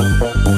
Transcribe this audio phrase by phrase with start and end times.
[0.00, 0.50] Thank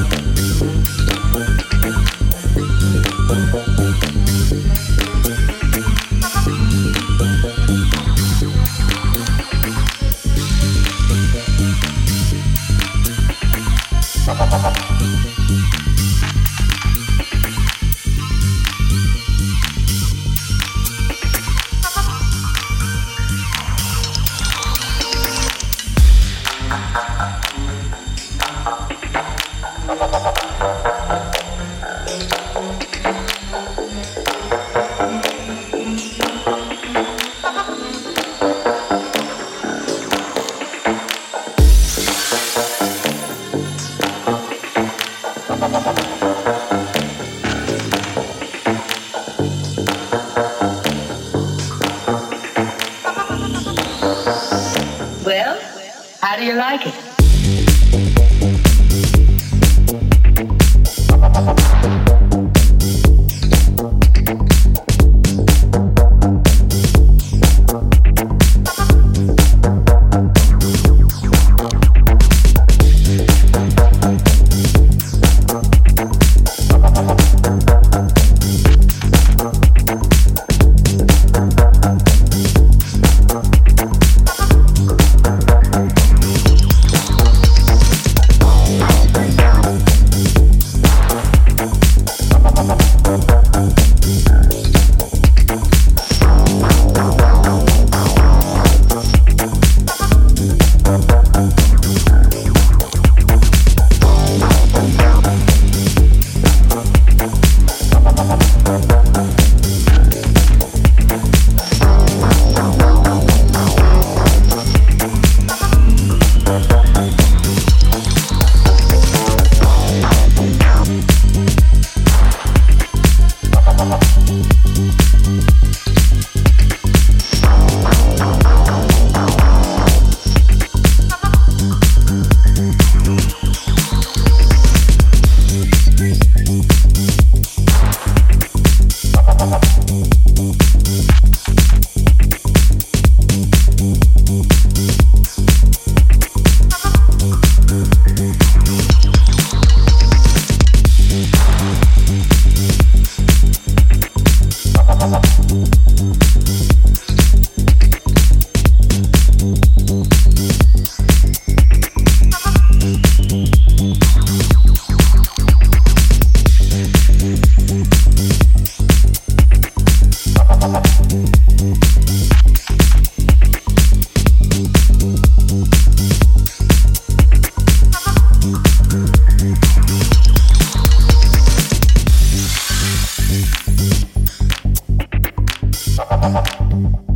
[55.24, 55.60] Well,
[56.20, 56.94] how do you like it?
[139.42, 140.11] いい?
[186.22, 187.11] Mm-hmm.